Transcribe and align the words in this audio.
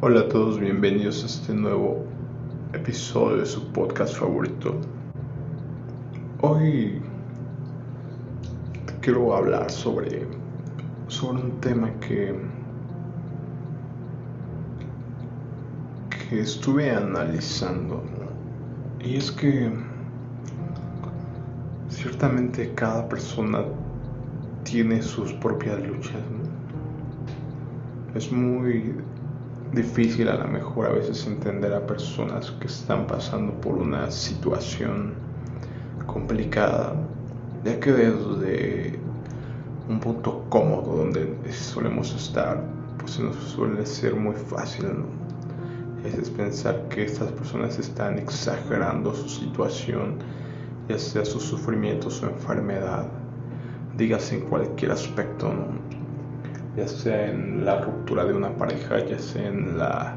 Hola 0.00 0.20
a 0.20 0.28
todos, 0.28 0.60
bienvenidos 0.60 1.24
a 1.24 1.26
este 1.26 1.52
nuevo 1.52 2.04
episodio 2.72 3.38
de 3.38 3.46
su 3.46 3.72
podcast 3.72 4.16
favorito. 4.16 4.76
Hoy 6.40 7.02
quiero 9.00 9.34
hablar 9.34 9.68
sobre, 9.68 10.24
sobre 11.08 11.42
un 11.42 11.60
tema 11.60 11.90
que, 11.98 12.32
que 16.28 16.42
estuve 16.42 16.92
analizando. 16.92 18.00
Y 19.00 19.16
es 19.16 19.32
que 19.32 19.68
ciertamente 21.88 22.72
cada 22.74 23.08
persona 23.08 23.64
tiene 24.62 25.02
sus 25.02 25.32
propias 25.32 25.84
luchas. 25.84 26.22
Es 28.14 28.30
muy 28.30 28.94
difícil 29.72 30.28
a 30.28 30.34
lo 30.34 30.48
mejor 30.48 30.86
a 30.86 30.92
veces 30.92 31.26
entender 31.26 31.72
a 31.74 31.86
personas 31.86 32.50
que 32.52 32.66
están 32.66 33.06
pasando 33.06 33.52
por 33.60 33.74
una 33.74 34.10
situación 34.10 35.14
complicada, 36.06 36.94
ya 37.64 37.78
que 37.78 37.92
desde 37.92 38.98
un 39.88 40.00
punto 40.00 40.44
cómodo 40.48 40.96
donde 40.96 41.36
solemos 41.52 42.14
estar, 42.14 42.62
pues 42.98 43.18
nos 43.20 43.36
suele 43.36 43.84
ser 43.86 44.14
muy 44.14 44.34
fácil, 44.34 44.86
Es 46.04 46.30
pensar 46.30 46.88
que 46.88 47.04
estas 47.04 47.32
personas 47.32 47.78
están 47.78 48.18
exagerando 48.18 49.12
su 49.12 49.28
situación, 49.28 50.18
ya 50.88 50.96
sea 50.98 51.24
su 51.24 51.40
sufrimiento, 51.40 52.08
su 52.08 52.26
enfermedad, 52.26 53.08
dígase 53.96 54.36
en 54.36 54.42
cualquier 54.42 54.92
aspecto, 54.92 55.52
¿no? 55.52 55.97
Ya 56.78 56.86
sea 56.86 57.30
en 57.30 57.64
la 57.64 57.80
ruptura 57.80 58.24
de 58.24 58.34
una 58.34 58.50
pareja, 58.56 59.04
ya 59.04 59.18
sea 59.18 59.48
en 59.48 59.76
la, 59.76 60.16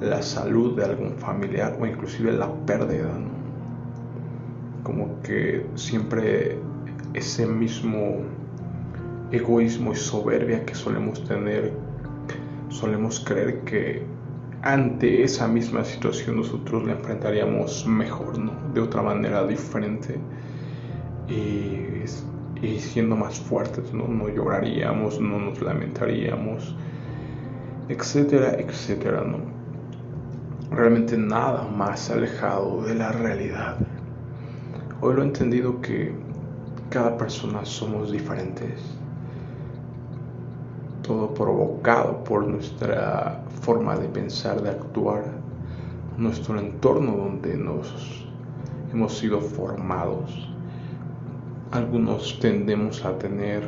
la 0.00 0.22
salud 0.22 0.76
de 0.76 0.84
algún 0.84 1.14
familiar 1.14 1.76
o 1.80 1.86
inclusive 1.86 2.32
la 2.32 2.52
pérdida. 2.66 3.10
Como 4.82 5.20
que 5.22 5.66
siempre 5.74 6.58
ese 7.14 7.46
mismo 7.46 8.18
egoísmo 9.32 9.92
y 9.92 9.96
soberbia 9.96 10.64
que 10.66 10.74
solemos 10.74 11.24
tener, 11.24 11.72
solemos 12.68 13.20
creer 13.20 13.60
que 13.60 14.02
ante 14.62 15.22
esa 15.22 15.48
misma 15.48 15.84
situación 15.84 16.36
nosotros 16.36 16.84
la 16.84 16.92
enfrentaríamos 16.92 17.86
mejor. 17.86 18.36
De 18.74 18.80
otra 18.80 19.02
manera 19.02 19.46
diferente. 19.46 20.18
Y 21.28 21.86
y 22.62 22.78
siendo 22.78 23.16
más 23.16 23.38
fuertes, 23.38 23.92
¿no? 23.92 24.08
no 24.08 24.28
lloraríamos, 24.28 25.20
no 25.20 25.38
nos 25.38 25.60
lamentaríamos, 25.60 26.74
etcétera, 27.88 28.54
etcétera, 28.58 29.22
¿no? 29.22 29.38
Realmente 30.70 31.16
nada 31.16 31.64
más 31.68 32.10
alejado 32.10 32.82
de 32.82 32.94
la 32.94 33.12
realidad. 33.12 33.76
Hoy 35.00 35.14
lo 35.14 35.22
he 35.22 35.26
entendido 35.26 35.80
que 35.80 36.14
cada 36.90 37.16
persona 37.16 37.64
somos 37.64 38.10
diferentes, 38.10 38.80
todo 41.02 41.32
provocado 41.34 42.24
por 42.24 42.46
nuestra 42.46 43.42
forma 43.60 43.96
de 43.96 44.08
pensar, 44.08 44.60
de 44.62 44.70
actuar, 44.70 45.24
nuestro 46.16 46.58
entorno 46.58 47.16
donde 47.16 47.56
nos 47.56 48.26
hemos 48.92 49.16
sido 49.18 49.40
formados 49.40 50.55
algunos 51.72 52.38
tendemos 52.40 53.04
a 53.04 53.18
tener 53.18 53.62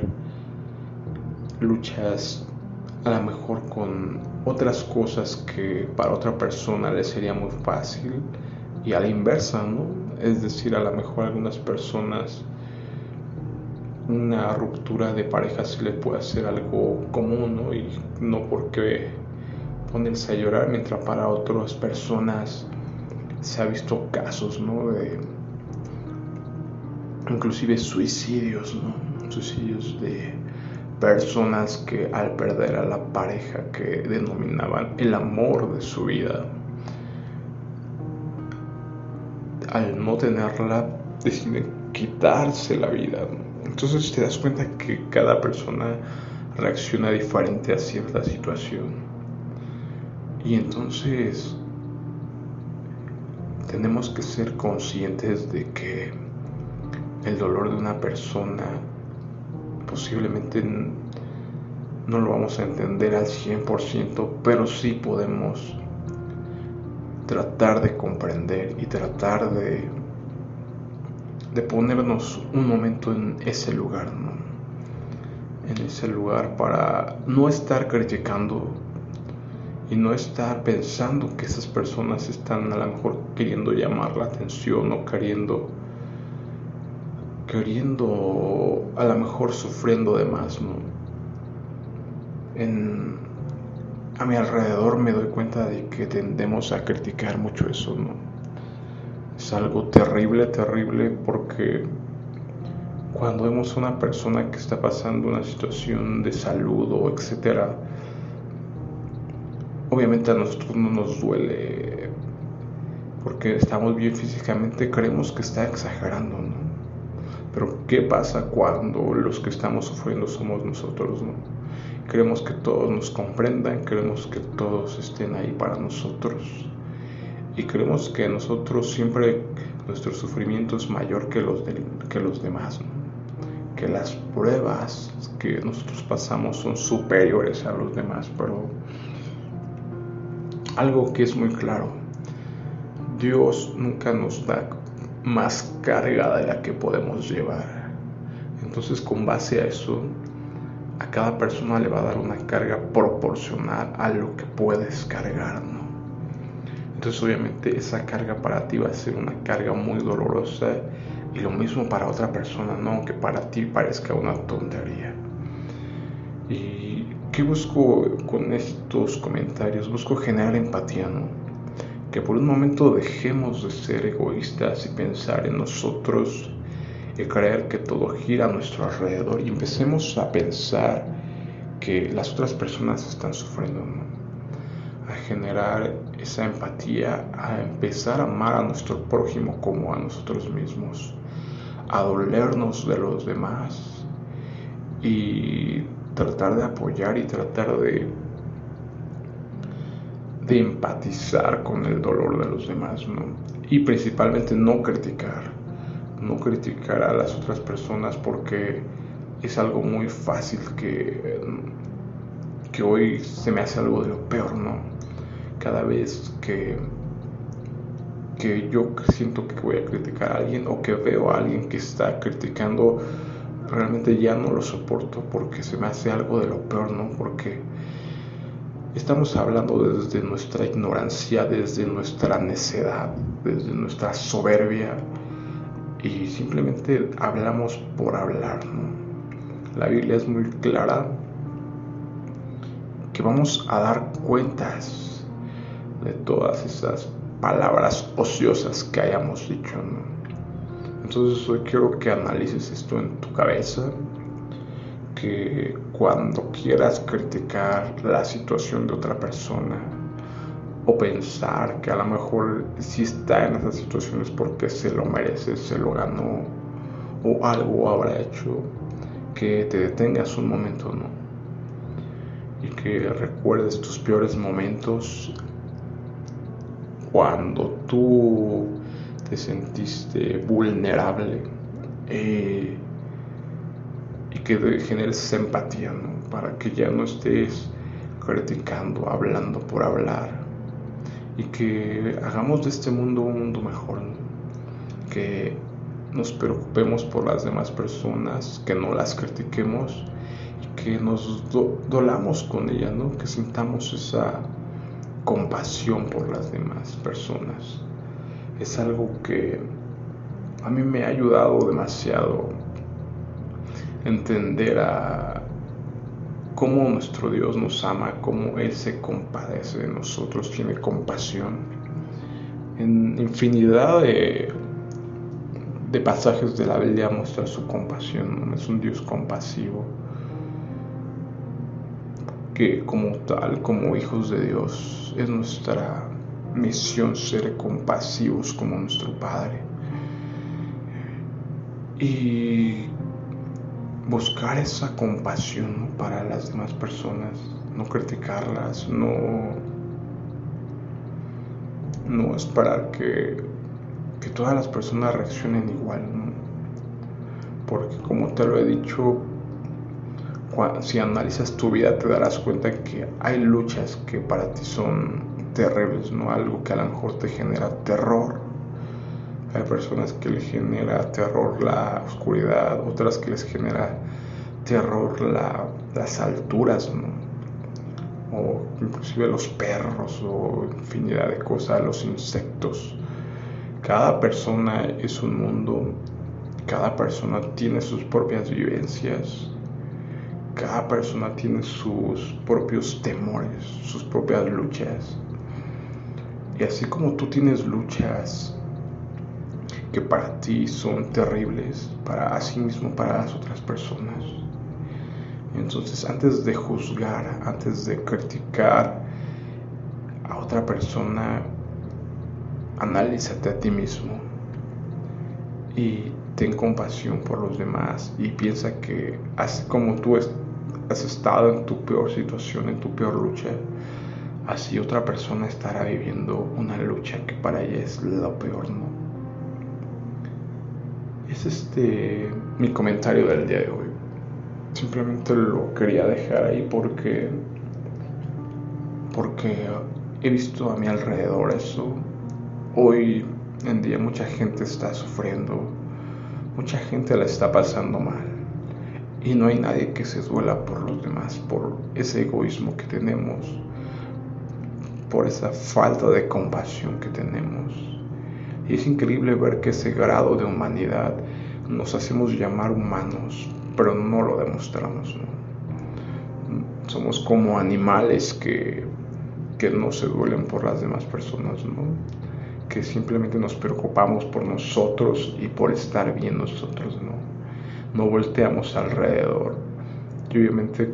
luchas 1.60 2.46
a 3.04 3.10
lo 3.10 3.22
mejor 3.22 3.62
con 3.68 4.20
otras 4.44 4.84
cosas 4.84 5.36
que 5.36 5.88
para 5.96 6.12
otra 6.12 6.36
persona 6.36 6.91
le 6.91 7.04
sería 7.04 7.34
muy 7.34 7.50
fácil 7.62 8.14
y 8.84 8.92
a 8.92 9.00
la 9.00 9.09
inversa, 9.09 9.62
¿no? 9.62 9.86
Es 10.22 10.42
decir, 10.42 10.75
a 10.75 10.81
lo 10.81 10.92
mejor 10.92 11.25
a 11.25 11.26
algunas 11.28 11.59
personas 11.59 12.44
una 14.09 14.54
ruptura 14.54 15.12
de 15.12 15.25
pareja 15.25 15.65
sí 15.65 15.84
le 15.84 15.92
puede 15.92 16.19
hacer 16.19 16.47
algo 16.47 17.04
común, 17.12 17.56
¿no? 17.56 17.75
Y 17.75 17.88
no 18.20 18.48
porque 18.48 19.09
ponerse 19.92 20.32
a 20.32 20.36
llorar, 20.36 20.69
mientras 20.70 21.04
para 21.04 21.28
otras 21.28 21.75
personas 21.75 22.66
se 23.42 23.62
ha 23.62 23.66
visto 23.66 24.09
casos, 24.10 24.60
¿no? 24.60 24.92
De 24.92 25.20
inclusive 27.31 27.77
suicidios, 27.78 28.75
¿no? 28.75 29.31
Suicidios 29.31 30.00
de 30.00 30.34
personas 31.00 31.78
que 31.87 32.11
al 32.12 32.33
perder 32.33 32.77
a 32.77 32.84
la 32.84 33.03
pareja 33.12 33.71
que 33.72 34.03
denominaban 34.09 34.94
el 34.99 35.15
amor 35.15 35.75
de 35.75 35.81
su 35.81 36.06
vida, 36.06 36.44
al 39.72 40.03
no 40.03 40.16
tenerla, 40.16 40.89
deciden 41.22 41.66
quitarse 41.93 42.77
la 42.77 42.89
vida. 42.89 43.21
Entonces 43.65 44.10
te 44.12 44.22
das 44.22 44.39
cuenta 44.39 44.66
que 44.78 45.05
cada 45.10 45.41
persona 45.41 45.97
reacciona 46.56 47.10
diferente 47.10 47.72
a 47.72 47.78
cierta 47.78 48.25
situación. 48.25 49.06
Y 50.45 50.55
entonces 50.55 51.55
tenemos 53.71 54.09
que 54.10 54.22
ser 54.22 54.55
conscientes 54.56 55.53
de 55.53 55.65
que 55.71 56.28
el 57.28 57.39
dolor 57.39 57.71
de 57.71 57.77
una 57.77 58.00
persona 58.00 58.65
posiblemente 59.87 60.62
no 60.62 62.21
lo 62.21 62.31
vamos 62.31 62.59
a 62.59 62.65
entender 62.65 63.15
al 63.15 63.27
100%, 63.27 64.28
pero 64.43 64.66
sí 64.66 64.93
podemos 64.93 65.77
tratar 67.27 67.83
de 67.83 67.97
comprender 67.97 68.77
y 68.78 68.87
tratar 68.87 69.50
de, 69.50 69.84
de 71.55 71.62
ponernos 71.62 72.43
un 72.55 72.66
momento 72.66 73.12
en 73.12 73.37
ese 73.45 73.72
lugar, 73.72 74.10
¿no? 74.15 74.33
En 75.69 75.84
ese 75.84 76.09
lugar 76.09 76.56
para 76.56 77.19
no 77.27 77.47
estar 77.47 77.89
criticando 77.89 78.69
y 79.91 79.97
no 79.97 80.15
estar 80.15 80.62
pensando 80.62 81.37
que 81.37 81.45
esas 81.45 81.66
personas 81.66 82.31
están 82.31 82.72
a 82.72 82.77
lo 82.78 82.87
mejor 82.87 83.19
queriendo 83.37 83.72
llamar 83.72 84.16
la 84.16 84.25
atención 84.25 84.91
o 84.93 85.05
queriendo 85.05 85.69
queriendo, 87.48 88.84
a 88.97 89.04
lo 89.04 89.14
mejor 89.16 89.53
sufriendo 89.53 90.16
de 90.16 90.25
más, 90.25 90.60
¿no? 90.60 90.76
En, 92.54 93.16
a 94.19 94.25
mi 94.25 94.36
alrededor 94.36 94.98
me 94.98 95.12
doy 95.12 95.26
cuenta 95.26 95.66
de 95.66 95.86
que 95.86 96.06
tendemos 96.06 96.72
a 96.72 96.84
criticar 96.84 97.38
mucho 97.38 97.69
eso, 97.69 97.97
¿no? 97.97 98.10
Es 99.36 99.53
algo 99.53 99.84
terrible, 99.88 100.47
terrible, 100.47 101.10
porque 101.25 101.86
cuando 103.14 103.44
vemos 103.44 103.76
a 103.76 103.80
una 103.80 103.98
persona 103.98 104.50
que 104.50 104.59
está 104.59 104.80
pasando 104.80 105.28
una 105.28 105.42
situación 105.42 106.22
de 106.22 106.32
salud 106.32 106.92
o 106.92 107.10
etcétera, 107.10 107.75
obviamente 109.91 110.30
a 110.30 110.34
nosotros 110.34 110.76
no 110.76 110.91
nos 110.91 111.20
duele 111.20 112.10
porque 113.25 113.56
estamos 113.56 113.94
bien 113.97 114.15
físicamente, 114.15 114.91
creemos 114.91 115.32
que 115.32 115.42
está 115.42 115.65
exagerando, 115.65 116.38
¿no? 116.38 116.57
Pero 117.58 117.76
¿qué 117.88 118.02
pasa 118.02 118.42
cuando 118.42 119.12
los 119.14 119.41
que 119.41 119.50
estamos 119.50 119.86
sufriendo 119.86 120.28
somos 120.28 120.64
nosotros? 120.64 121.20
¿no? 121.22 121.32
Queremos 122.08 122.41
que 122.41 122.54
todos 122.54 122.88
nos 122.88 123.10
comprendan, 123.10 123.84
queremos 123.84 124.28
que 124.28 124.38
todos 124.38 124.96
estén 124.96 125.34
ahí 125.34 125.52
para 125.58 125.76
nosotros. 125.76 126.64
Y 127.56 127.64
creemos 127.64 128.10
que 128.10 128.28
nosotros 128.28 128.92
siempre 128.92 129.42
nuestro 129.88 130.14
sufrimiento 130.14 130.76
es 130.76 130.88
mayor 130.88 131.28
que 131.30 131.41
los, 131.41 131.64
que 132.08 132.20
los 132.20 132.41
demás. 132.41 132.78
Que 133.74 133.88
las 133.88 134.12
pruebas 134.36 135.12
que 135.41 135.60
nosotros 135.60 136.04
pasamos 136.04 136.59
son 136.59 136.77
superiores 136.77 137.66
a 137.66 137.72
los 137.72 137.92
demás. 137.92 138.30
Pero 138.38 138.66
algo 140.77 141.12
que 141.12 141.24
es 141.24 141.34
muy 141.34 141.48
claro, 141.48 141.88
Dios 143.18 143.74
nunca 143.77 144.12
nos 144.12 144.47
da 144.47 144.78
más 145.28 145.75
carga 145.83 146.39
de 146.39 146.47
la 146.47 146.63
que 146.63 146.72
podemos 146.72 147.28
llevar. 147.28 147.65
Entonces 148.63 149.01
con 149.01 149.27
base 149.27 149.60
a 149.60 149.66
eso, 149.66 150.03
a 150.98 151.07
cada 151.10 151.39
persona 151.39 151.78
le 151.78 151.89
va 151.89 152.01
a 152.01 152.04
dar 152.04 152.19
una 152.19 152.36
carga 152.47 152.78
proporcional 152.92 153.92
a 153.98 154.09
lo 154.10 154.34
que 154.36 154.45
puedes 154.45 155.04
cargar, 155.04 155.63
¿no? 155.63 155.78
Entonces 156.95 157.22
obviamente 157.22 157.77
esa 157.77 158.04
carga 158.04 158.34
para 158.34 158.66
ti 158.66 158.78
va 158.78 158.89
a 158.89 158.95
ser 158.95 159.15
una 159.15 159.33
carga 159.45 159.72
muy 159.72 159.98
dolorosa 159.98 160.72
y 161.34 161.41
lo 161.41 161.51
mismo 161.51 161.89
para 161.89 162.09
otra 162.09 162.33
persona, 162.33 162.77
¿no? 162.77 162.91
Aunque 162.91 163.13
para 163.13 163.41
ti 163.51 163.66
parezca 163.66 164.15
una 164.15 164.34
tontería. 164.47 165.15
¿Y 166.48 167.07
qué 167.31 167.42
busco 167.42 168.16
con 168.27 168.53
estos 168.53 169.19
comentarios? 169.19 169.89
Busco 169.91 170.16
generar 170.16 170.57
empatía, 170.57 171.07
¿no? 171.09 171.47
Que 172.10 172.22
por 172.22 172.37
un 172.37 172.47
momento 172.47 172.91
dejemos 172.91 173.63
de 173.63 173.71
ser 173.71 174.07
egoístas 174.07 174.87
y 174.87 174.89
pensar 174.91 175.47
en 175.47 175.59
nosotros 175.59 176.51
y 177.19 177.25
creer 177.25 177.69
que 177.69 177.78
todo 177.78 178.10
gira 178.10 178.47
a 178.47 178.53
nuestro 178.53 178.84
alrededor 178.84 179.41
y 179.41 179.49
empecemos 179.49 180.16
a 180.16 180.33
pensar 180.33 181.05
que 181.81 182.10
las 182.13 182.33
otras 182.33 182.55
personas 182.55 183.07
están 183.07 183.34
sufriendo. 183.34 183.83
a 185.09 185.15
generar 185.27 185.95
esa 186.19 186.45
empatía, 186.45 187.25
a 187.33 187.63
empezar 187.63 188.21
a 188.21 188.25
amar 188.25 188.57
a 188.57 188.63
nuestro 188.63 189.03
prójimo 189.05 189.59
como 189.63 189.95
a 189.95 189.99
nosotros 189.99 190.51
mismos, 190.51 191.15
a 191.89 192.03
dolernos 192.03 192.87
de 192.87 192.99
los 192.99 193.25
demás 193.25 194.05
y 195.03 195.83
tratar 196.15 196.57
de 196.57 196.65
apoyar 196.65 197.16
y 197.16 197.22
tratar 197.22 197.78
de, 197.78 198.07
de 200.48 200.60
empatizar 200.60 201.62
con 201.62 201.84
el 201.86 202.00
dolor 202.03 202.42
de 202.42 202.50
los 202.50 202.66
demás, 202.66 203.06
¿no? 203.06 203.27
Y 203.71 203.80
principalmente 203.80 204.54
no 204.54 204.83
criticar, 204.83 205.53
no 206.21 206.36
criticar 206.36 207.03
a 207.03 207.12
las 207.12 207.34
otras 207.34 207.60
personas 207.60 208.16
porque 208.16 208.80
es 209.42 209.59
algo 209.59 209.83
muy 209.83 210.09
fácil 210.09 210.60
que, 210.77 211.41
que 212.72 212.83
hoy 212.83 213.21
se 213.21 213.53
me 213.53 213.60
hace 213.60 213.78
algo 213.78 214.03
de 214.03 214.09
lo 214.09 214.28
peor, 214.28 214.54
¿no? 214.56 214.98
cada 215.59 215.83
vez 215.83 216.33
que, 216.41 216.77
que 218.39 218.68
yo 218.71 218.95
siento 219.12 219.47
que 219.47 219.60
voy 219.60 219.77
a 219.77 219.84
criticar 219.84 220.33
a 220.33 220.36
alguien 220.36 220.66
o 220.66 220.80
que 220.83 220.95
veo 220.95 221.30
a 221.30 221.39
alguien 221.39 221.68
que 221.68 221.77
está 221.77 222.21
criticando, 222.21 222.98
realmente 223.68 224.16
ya 224.16 224.34
no 224.34 224.50
lo 224.50 224.62
soporto 224.62 225.22
porque 225.30 225.62
se 225.62 225.77
me 225.77 225.86
hace 225.89 226.10
algo 226.10 226.41
de 226.41 226.47
lo 226.47 226.60
peor, 226.68 226.91
¿no? 226.92 227.10
Porque 227.10 227.59
estamos 228.94 229.36
hablando 229.36 229.78
desde 229.82 230.22
nuestra 230.22 230.64
ignorancia, 230.64 231.44
desde 231.44 231.86
nuestra 231.86 232.38
necedad, 232.38 233.14
desde 233.44 233.72
nuestra 233.72 234.14
soberbia 234.14 234.96
y 236.02 236.26
simplemente 236.26 237.10
hablamos 237.18 237.76
por 237.96 238.14
hablar, 238.16 238.64
¿no? 238.64 238.88
La 239.76 239.86
Biblia 239.88 240.16
es 240.16 240.26
muy 240.26 240.44
clara 240.44 241.06
que 243.12 243.22
vamos 243.22 243.66
a 243.68 243.80
dar 243.80 244.12
cuentas 244.26 245.24
de 246.04 246.12
todas 246.12 246.64
esas 246.64 247.08
palabras 247.40 248.12
ociosas 248.16 248.84
que 248.84 249.00
hayamos 249.00 249.48
dicho. 249.48 249.74
Entonces 251.02 251.48
hoy 251.48 251.60
quiero 251.60 251.98
que 251.98 252.10
analices 252.10 252.70
esto 252.70 252.98
en 252.98 253.16
tu 253.20 253.32
cabeza, 253.32 253.90
que 255.20 255.76
cuando 255.92 256.50
quieras 256.52 257.00
criticar 257.00 257.94
la 258.04 258.25
situación 258.25 258.87
de 258.87 258.94
otra 258.94 259.18
persona 259.18 259.76
o 260.87 260.97
pensar 260.97 261.80
que 261.80 261.90
a 261.90 261.97
lo 261.97 262.04
mejor 262.04 262.64
si 262.78 263.02
está 263.02 263.47
en 263.47 263.56
esa 263.56 263.73
situación 263.73 264.23
es 264.23 264.30
porque 264.30 264.70
se 264.70 264.90
lo 264.90 265.04
merece, 265.04 265.56
se 265.56 265.78
lo 265.78 265.92
ganó 265.92 266.44
o 267.25 267.44
algo 267.44 267.90
habrá 267.90 268.20
hecho, 268.20 268.62
que 269.35 269.64
te 269.64 269.78
detengas 269.78 270.37
un 270.38 270.49
momento, 270.49 270.92
¿no? 270.92 271.06
Y 272.62 272.68
que 272.75 273.09
recuerdes 273.09 273.80
tus 273.80 273.99
peores 273.99 274.37
momentos 274.37 275.35
cuando 277.12 277.71
tú 277.87 278.66
te 279.28 279.37
sentiste 279.37 280.38
vulnerable 280.38 281.42
eh, 282.09 282.76
y 284.33 284.38
que 284.40 284.80
generes 284.80 285.33
empatía, 285.33 285.92
Para 286.30 286.59
que 286.59 286.71
ya 286.71 286.90
no 286.90 287.04
estés 287.04 287.71
criticando, 288.21 289.09
hablando 289.09 289.61
por 289.61 289.83
hablar 289.83 290.28
y 291.38 291.45
que 291.45 292.19
hagamos 292.23 292.62
de 292.64 292.69
este 292.69 292.90
mundo 292.90 293.23
un 293.23 293.38
mundo 293.38 293.62
mejor, 293.62 294.00
que 295.09 295.57
nos 296.12 296.33
preocupemos 296.33 297.04
por 297.04 297.26
las 297.26 297.45
demás 297.45 297.71
personas, 297.71 298.61
que 298.66 298.75
no 298.75 298.92
las 298.92 299.14
critiquemos 299.14 300.04
y 300.62 300.83
que 300.83 300.99
nos 300.99 301.45
dolamos 301.88 302.42
con 302.42 302.69
ellas, 302.69 302.92
¿no? 302.92 303.12
que 303.16 303.26
sintamos 303.26 303.92
esa 303.92 304.40
compasión 305.25 306.07
por 306.07 306.28
las 306.28 306.50
demás 306.50 306.97
personas. 307.04 307.81
Es 308.59 308.78
algo 308.78 309.09
que 309.23 309.61
a 310.64 310.71
mí 310.71 310.83
me 310.83 311.04
ha 311.04 311.09
ayudado 311.09 311.61
demasiado 311.69 312.49
entender 314.09 314.78
a 314.78 315.43
cómo 316.55 316.88
nuestro 316.88 317.31
Dios 317.31 317.57
nos 317.57 317.85
ama, 317.85 318.14
cómo 318.21 318.59
Él 318.59 318.73
se 318.73 319.00
compadece 319.00 319.78
de 319.78 319.88
nosotros, 319.88 320.50
tiene 320.50 320.75
compasión. 320.75 321.59
En 322.78 323.19
infinidad 323.19 324.02
de, 324.02 324.52
de 325.93 326.00
pasajes 326.00 326.57
de 326.57 326.66
la 326.66 326.78
Biblia 326.78 327.09
muestra 327.11 327.47
su 327.47 327.66
compasión, 327.66 328.52
es 328.55 328.69
un 328.69 328.81
Dios 328.81 329.00
compasivo 329.02 329.85
que 332.59 332.85
como 332.85 333.12
tal, 333.19 333.62
como 333.62 333.95
hijos 333.95 334.31
de 334.31 334.47
Dios, 334.47 335.14
es 335.16 335.28
nuestra 335.28 336.09
misión 336.57 337.14
ser 337.14 337.57
compasivos 337.57 338.52
como 338.52 338.76
nuestro 338.76 339.16
Padre. 339.21 339.61
Y 342.00 342.87
buscar 344.09 344.59
esa 344.59 344.95
compasión 344.97 345.90
para 345.99 346.25
las 346.25 346.50
demás 346.50 346.73
personas, 346.75 347.38
no 347.76 347.85
criticarlas, 347.85 348.88
no, 348.88 349.50
no 352.09 352.35
esperar 352.35 352.90
que, 352.90 353.37
que 354.21 354.31
todas 354.31 354.55
las 354.55 354.66
personas 354.66 355.14
reaccionen 355.14 355.69
igual, 355.69 356.02
porque 357.66 357.97
como 357.99 358.28
te 358.33 358.47
lo 358.47 358.59
he 358.59 358.64
dicho, 358.64 359.21
si 360.81 360.99
analizas 360.99 361.57
tu 361.57 361.71
vida 361.71 361.99
te 361.99 362.09
darás 362.09 362.38
cuenta 362.38 362.73
que 362.83 363.07
hay 363.21 363.38
luchas 363.38 363.97
que 364.07 364.19
para 364.19 364.52
ti 364.55 364.64
son 364.64 365.23
terribles, 365.55 366.11
¿no? 366.11 366.31
Algo 366.31 366.64
que 366.64 366.73
a 366.73 366.76
lo 366.76 366.87
mejor 366.87 367.19
te 367.19 367.28
genera 367.28 367.71
terror. 367.85 368.48
Personas 369.64 370.12
que 370.14 370.31
les 370.31 370.45
genera 370.45 371.11
terror 371.12 371.62
la 371.62 372.02
oscuridad, 372.07 372.87
otras 372.87 373.19
que 373.19 373.31
les 373.31 373.45
genera 373.45 373.99
terror 374.64 375.21
las 375.95 376.21
alturas, 376.21 376.93
¿no? 376.95 377.09
O 378.37 378.62
inclusive 378.81 379.26
los 379.28 379.49
perros 379.49 380.23
o 380.23 380.66
infinidad 380.76 381.28
de 381.28 381.38
cosas, 381.38 381.83
los 381.83 382.05
insectos. 382.05 382.95
Cada 383.83 384.21
persona 384.21 384.85
es 384.99 385.23
un 385.23 385.40
mundo, 385.40 385.95
cada 386.66 386.95
persona 386.97 387.40
tiene 387.55 387.81
sus 387.81 388.05
propias 388.05 388.50
vivencias, 388.50 389.50
cada 390.55 390.87
persona 390.88 391.35
tiene 391.37 391.62
sus 391.62 392.35
propios 392.45 393.00
temores, 393.03 393.65
sus 393.85 394.05
propias 394.05 394.47
luchas. 394.50 395.17
Y 396.59 396.65
así 396.65 396.85
como 396.85 397.12
tú 397.12 397.27
tienes 397.29 397.65
luchas 397.65 398.58
que 399.92 400.00
para 400.00 400.40
ti 400.40 400.66
son 400.66 401.11
terribles, 401.12 401.90
para 402.04 402.40
sí 402.40 402.61
mismo, 402.61 402.90
para 402.95 403.18
las 403.18 403.35
otras 403.35 403.61
personas. 403.61 404.25
Entonces, 405.57 406.04
antes 406.04 406.45
de 406.45 406.54
juzgar, 406.54 407.40
antes 407.45 407.87
de 407.87 408.02
criticar 408.04 409.02
a 410.28 410.38
otra 410.38 410.64
persona, 410.64 411.42
analízate 412.78 413.49
a 413.49 413.59
ti 413.59 413.71
mismo 413.71 414.21
y 415.75 416.12
ten 416.37 416.54
compasión 416.54 417.21
por 417.21 417.40
los 417.40 417.59
demás 417.59 418.12
y 418.18 418.28
piensa 418.28 418.80
que 418.80 419.18
así 419.37 419.64
como 419.68 419.97
tú 419.97 420.16
has 420.16 421.04
estado 421.04 421.52
en 421.52 421.66
tu 421.66 421.85
peor 421.85 422.11
situación, 422.11 422.68
en 422.68 422.80
tu 422.80 422.95
peor 422.95 423.14
lucha, 423.14 423.50
así 424.47 424.78
otra 424.78 425.04
persona 425.04 425.47
estará 425.47 425.85
viviendo 425.85 426.38
una 426.57 426.76
lucha 426.76 427.18
que 427.26 427.35
para 427.35 427.62
ella 427.62 427.83
es 427.85 428.02
lo 428.02 428.38
peor, 428.38 428.71
¿no? 428.71 428.98
Es 431.38 431.47
este 431.47 432.28
mi 432.59 432.71
comentario 432.71 433.28
del 433.28 433.47
día 433.47 433.59
de 433.59 433.71
hoy. 433.71 433.87
Simplemente 434.73 435.37
lo 435.37 435.73
quería 435.73 436.04
dejar 436.04 436.47
ahí 436.47 436.66
porque 436.68 437.30
porque 439.14 439.68
he 440.21 440.30
visto 440.30 440.68
a 440.68 440.76
mi 440.76 440.88
alrededor 440.88 441.54
eso. 441.54 441.95
Hoy 442.75 443.25
en 443.64 443.83
día 443.83 444.00
mucha 444.00 444.25
gente 444.25 444.64
está 444.64 444.92
sufriendo, 444.92 445.61
mucha 446.57 446.76
gente 446.76 447.16
la 447.16 447.26
está 447.26 447.52
pasando 447.52 448.00
mal 448.00 448.26
y 449.23 449.37
no 449.37 449.47
hay 449.47 449.61
nadie 449.61 449.92
que 449.92 450.04
se 450.04 450.21
duela 450.23 450.64
por 450.64 450.90
los 450.90 451.00
demás, 451.02 451.38
por 451.49 451.76
ese 451.95 452.23
egoísmo 452.23 452.76
que 452.76 452.87
tenemos, 452.87 453.47
por 455.09 455.28
esa 455.28 455.52
falta 455.52 456.11
de 456.11 456.26
compasión 456.26 456.99
que 456.99 457.11
tenemos. 457.11 457.98
Y 458.69 458.75
es 458.75 458.87
increíble 458.87 459.35
ver 459.35 459.61
que 459.61 459.71
ese 459.71 459.93
grado 459.93 460.37
de 460.37 460.45
humanidad 460.45 461.15
nos 461.69 461.95
hacemos 461.95 462.33
llamar 462.33 462.71
humanos, 462.71 463.49
pero 463.77 463.95
no 463.95 464.23
lo 464.23 464.37
demostramos. 464.39 465.17
Somos 466.87 467.21
como 467.21 467.59
animales 467.59 468.35
que, 468.35 468.85
que 469.59 469.71
no 469.71 469.93
se 469.93 470.07
duelen 470.07 470.45
por 470.45 470.65
las 470.65 470.81
demás 470.81 471.05
personas, 471.05 471.65
¿no? 471.65 471.83
que 472.69 472.83
simplemente 472.83 473.39
nos 473.39 473.55
preocupamos 473.55 474.27
por 474.27 474.45
nosotros 474.45 475.35
y 475.41 475.49
por 475.49 475.73
estar 475.73 476.15
bien 476.15 476.37
nosotros, 476.37 476.99
¿no? 477.03 477.13
no 477.95 478.11
volteamos 478.11 478.77
alrededor. 478.77 479.57
Y 480.31 480.39
obviamente 480.39 480.93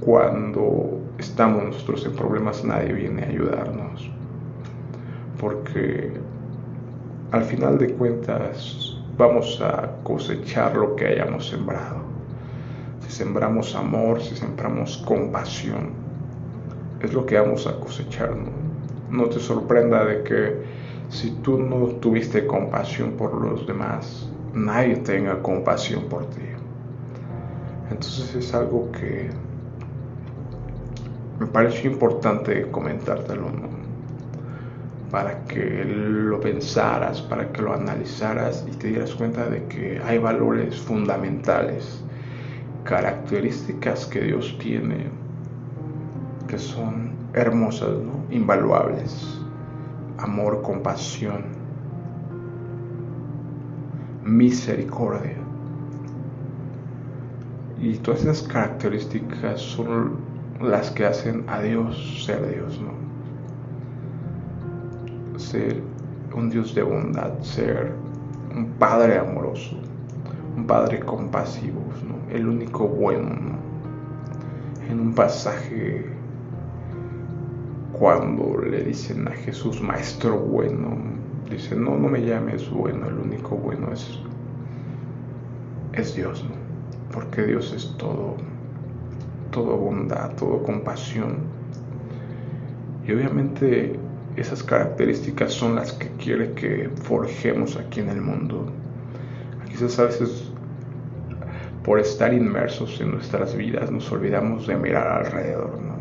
cuando 0.00 1.00
estamos 1.18 1.64
nosotros 1.64 2.04
en 2.06 2.12
problemas, 2.12 2.64
nadie 2.64 2.92
viene 2.92 3.22
a 3.22 3.28
ayudarnos. 3.28 4.10
Porque 5.40 6.12
al 7.32 7.44
final 7.44 7.78
de 7.78 7.94
cuentas 7.94 8.94
vamos 9.16 9.58
a 9.62 9.90
cosechar 10.02 10.76
lo 10.76 10.94
que 10.94 11.06
hayamos 11.06 11.48
sembrado. 11.48 12.02
Si 13.00 13.10
sembramos 13.10 13.74
amor, 13.74 14.20
si 14.20 14.36
sembramos 14.36 14.98
compasión, 14.98 15.92
es 17.00 17.14
lo 17.14 17.24
que 17.24 17.38
vamos 17.38 17.66
a 17.66 17.80
cosechar. 17.80 18.36
No, 18.36 18.50
no 19.10 19.30
te 19.30 19.40
sorprenda 19.40 20.04
de 20.04 20.22
que 20.22 20.62
si 21.08 21.30
tú 21.42 21.58
no 21.58 21.86
tuviste 22.00 22.46
compasión 22.46 23.12
por 23.12 23.34
los 23.34 23.66
demás, 23.66 24.30
nadie 24.52 24.96
tenga 24.96 25.40
compasión 25.40 26.04
por 26.04 26.26
ti. 26.26 26.42
Entonces 27.90 28.34
es 28.34 28.52
algo 28.52 28.92
que 28.92 29.30
me 31.40 31.46
pareció 31.46 31.90
importante 31.90 32.70
comentártelo, 32.70 33.48
para 35.12 35.44
que 35.44 35.84
lo 35.84 36.40
pensaras, 36.40 37.22
para 37.22 37.52
que 37.52 37.62
lo 37.62 37.72
analizaras 37.72 38.64
y 38.66 38.70
te 38.72 38.88
dieras 38.88 39.14
cuenta 39.14 39.48
de 39.48 39.62
que 39.66 40.00
hay 40.04 40.18
valores 40.18 40.80
fundamentales, 40.80 42.02
características 42.82 44.06
que 44.06 44.22
Dios 44.22 44.56
tiene 44.58 45.22
que 46.52 46.58
son 46.58 47.12
hermosas, 47.32 47.88
invaluables. 48.30 49.38
Amor, 50.18 50.60
compasión, 50.60 51.44
misericordia. 54.22 55.38
Y 57.80 57.94
todas 57.94 58.20
esas 58.20 58.42
características 58.42 59.62
son 59.62 60.18
las 60.60 60.90
que 60.90 61.06
hacen 61.06 61.44
a 61.48 61.60
Dios 61.62 62.22
ser 62.26 62.46
Dios, 62.54 62.78
¿no? 62.80 62.92
Ser 65.36 65.80
un 66.34 66.50
Dios 66.50 66.74
de 66.74 66.82
bondad, 66.82 67.40
ser 67.40 67.92
un 68.54 68.66
Padre 68.78 69.18
amoroso, 69.18 69.76
un 70.56 70.66
Padre 70.66 71.00
compasivo, 71.00 71.80
¿no? 72.06 72.34
El 72.34 72.48
único 72.48 72.86
bueno, 72.86 73.28
¿no? 73.28 74.90
En 74.90 75.00
un 75.00 75.14
pasaje 75.14 76.06
cuando 77.92 78.58
le 78.58 78.82
dicen 78.82 79.28
a 79.28 79.32
Jesús, 79.32 79.80
Maestro 79.80 80.38
bueno, 80.38 80.96
dice, 81.50 81.76
no, 81.76 81.96
no 81.96 82.08
me 82.08 82.24
llames 82.24 82.68
bueno, 82.70 83.06
el 83.06 83.18
único 83.18 83.56
bueno 83.56 83.92
es, 83.92 84.18
es 85.92 86.14
Dios. 86.14 86.44
Porque 87.12 87.42
Dios 87.42 87.72
es 87.74 87.94
todo 87.98 88.36
todo 89.52 89.76
bondad, 89.76 90.34
todo 90.34 90.64
compasión. 90.64 91.36
Y 93.06 93.12
obviamente 93.12 93.98
esas 94.36 94.62
características 94.62 95.52
son 95.52 95.74
las 95.74 95.92
que 95.92 96.08
quiere 96.12 96.52
que 96.52 96.90
forjemos 97.02 97.76
aquí 97.76 98.00
en 98.00 98.08
el 98.08 98.20
mundo. 98.20 98.66
Quizás 99.68 99.98
a 99.98 100.04
veces 100.04 100.50
por 101.84 101.98
estar 101.98 102.32
inmersos 102.32 103.00
en 103.00 103.10
nuestras 103.12 103.54
vidas 103.56 103.90
nos 103.90 104.10
olvidamos 104.12 104.66
de 104.66 104.76
mirar 104.76 105.06
alrededor, 105.06 105.78
¿no? 105.80 105.92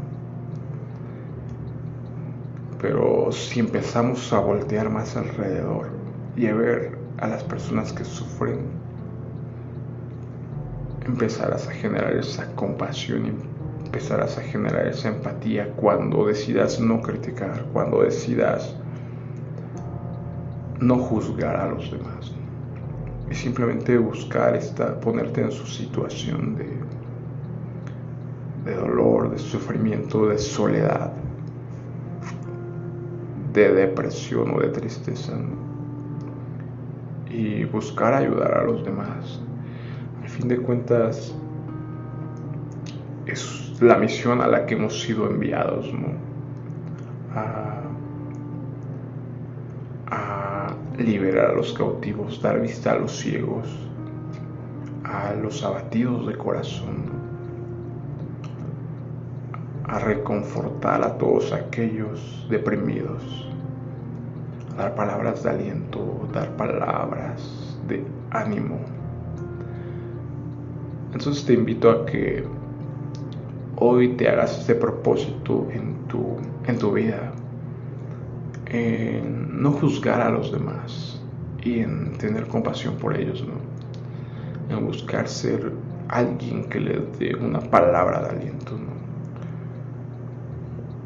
Pero 2.80 3.32
si 3.32 3.60
empezamos 3.60 4.32
a 4.34 4.40
voltear 4.40 4.90
más 4.90 5.16
alrededor 5.16 5.90
y 6.36 6.48
a 6.48 6.56
ver 6.56 6.98
a 7.18 7.28
las 7.28 7.44
personas 7.44 7.94
que 7.94 8.04
sufren, 8.04 8.60
empezarás 11.06 11.68
a 11.68 11.72
generar 11.72 12.16
esa 12.16 12.48
compasión 12.56 13.51
empezarás 13.92 14.38
a 14.38 14.42
generar 14.42 14.88
esa 14.88 15.10
empatía 15.10 15.74
cuando 15.76 16.26
decidas 16.26 16.80
no 16.80 17.02
criticar, 17.02 17.66
cuando 17.74 18.04
decidas 18.04 18.74
no 20.80 20.98
juzgar 20.98 21.58
a 21.58 21.68
los 21.68 21.92
demás. 21.92 22.32
Y 23.30 23.36
simplemente 23.36 23.98
buscar 23.98 24.56
esta, 24.56 24.98
ponerte 24.98 25.42
en 25.42 25.52
su 25.52 25.68
situación 25.68 26.56
de, 26.56 26.70
de 28.64 28.78
dolor, 28.78 29.30
de 29.30 29.38
sufrimiento, 29.38 30.28
de 30.28 30.38
soledad, 30.38 31.12
de 33.52 33.74
depresión 33.74 34.56
o 34.56 34.62
de 34.62 34.70
tristeza. 34.70 35.34
Y 37.30 37.66
buscar 37.66 38.14
ayudar 38.14 38.54
a 38.54 38.64
los 38.64 38.86
demás 38.86 39.42
al 40.22 40.30
fin 40.30 40.48
de 40.48 40.58
cuentas 40.60 41.36
es 43.26 43.82
la 43.82 43.98
misión 43.98 44.42
a 44.42 44.48
la 44.48 44.66
que 44.66 44.76
hemos 44.76 45.02
sido 45.02 45.30
enviados, 45.30 45.92
¿no? 45.94 46.08
A, 47.36 47.82
a 50.08 50.76
liberar 50.98 51.52
a 51.52 51.54
los 51.54 51.74
cautivos, 51.74 52.42
dar 52.42 52.62
vista 52.62 52.92
a 52.92 52.96
los 52.96 53.18
ciegos, 53.18 53.68
a 55.04 55.34
los 55.34 55.64
abatidos 55.64 56.28
de 56.28 56.38
corazón, 56.38 57.12
a 59.86 60.00
reconfortar 60.00 61.04
a 61.04 61.18
todos 61.18 61.54
aquellos 61.54 62.48
deprimidos, 62.50 63.48
a 64.74 64.84
dar 64.84 64.96
palabras 64.96 65.44
de 65.44 65.50
aliento, 65.50 66.28
dar 66.34 66.50
palabras 66.56 67.80
de 67.88 68.04
ánimo 68.32 68.80
entonces 71.14 71.46
te 71.46 71.54
invito 71.54 71.90
a 71.90 72.06
que 72.06 72.44
hoy 73.84 74.10
te 74.10 74.30
hagas 74.30 74.60
este 74.60 74.76
propósito 74.76 75.68
en 75.72 75.96
tu, 76.08 76.38
en 76.68 76.78
tu 76.78 76.92
vida, 76.92 77.32
en 78.68 79.60
no 79.60 79.72
juzgar 79.72 80.22
a 80.22 80.30
los 80.30 80.52
demás 80.52 81.20
y 81.64 81.80
en 81.80 82.14
tener 82.14 82.48
compasión 82.48 82.96
por 82.98 83.18
ellos, 83.18 83.44
¿no? 83.44 83.56
En 84.76 84.86
buscar 84.86 85.28
ser 85.28 85.74
alguien 86.10 86.70
que 86.70 86.80
les 86.80 87.18
dé 87.18 87.34
una 87.36 87.60
palabra 87.60 88.22
de 88.22 88.30
aliento, 88.30 88.74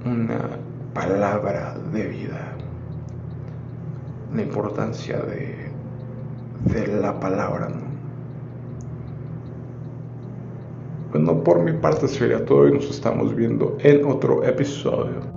¿no? 0.03 0.11
Una 0.11 0.41
palabra 0.93 1.77
de 1.93 2.07
vida. 2.07 2.57
La 4.35 4.41
importancia 4.41 5.17
de, 5.19 5.71
de 6.65 6.87
la 6.99 7.17
palabra, 7.21 7.69
¿no? 7.69 7.84
Bueno, 11.15 11.41
por 11.45 11.63
mi 11.63 11.71
parte 11.71 12.09
sería 12.09 12.43
todo 12.43 12.67
y 12.67 12.73
nos 12.73 12.89
estamos 12.89 13.33
viendo 13.33 13.77
en 13.79 14.03
otro 14.03 14.43
episodio. 14.43 15.34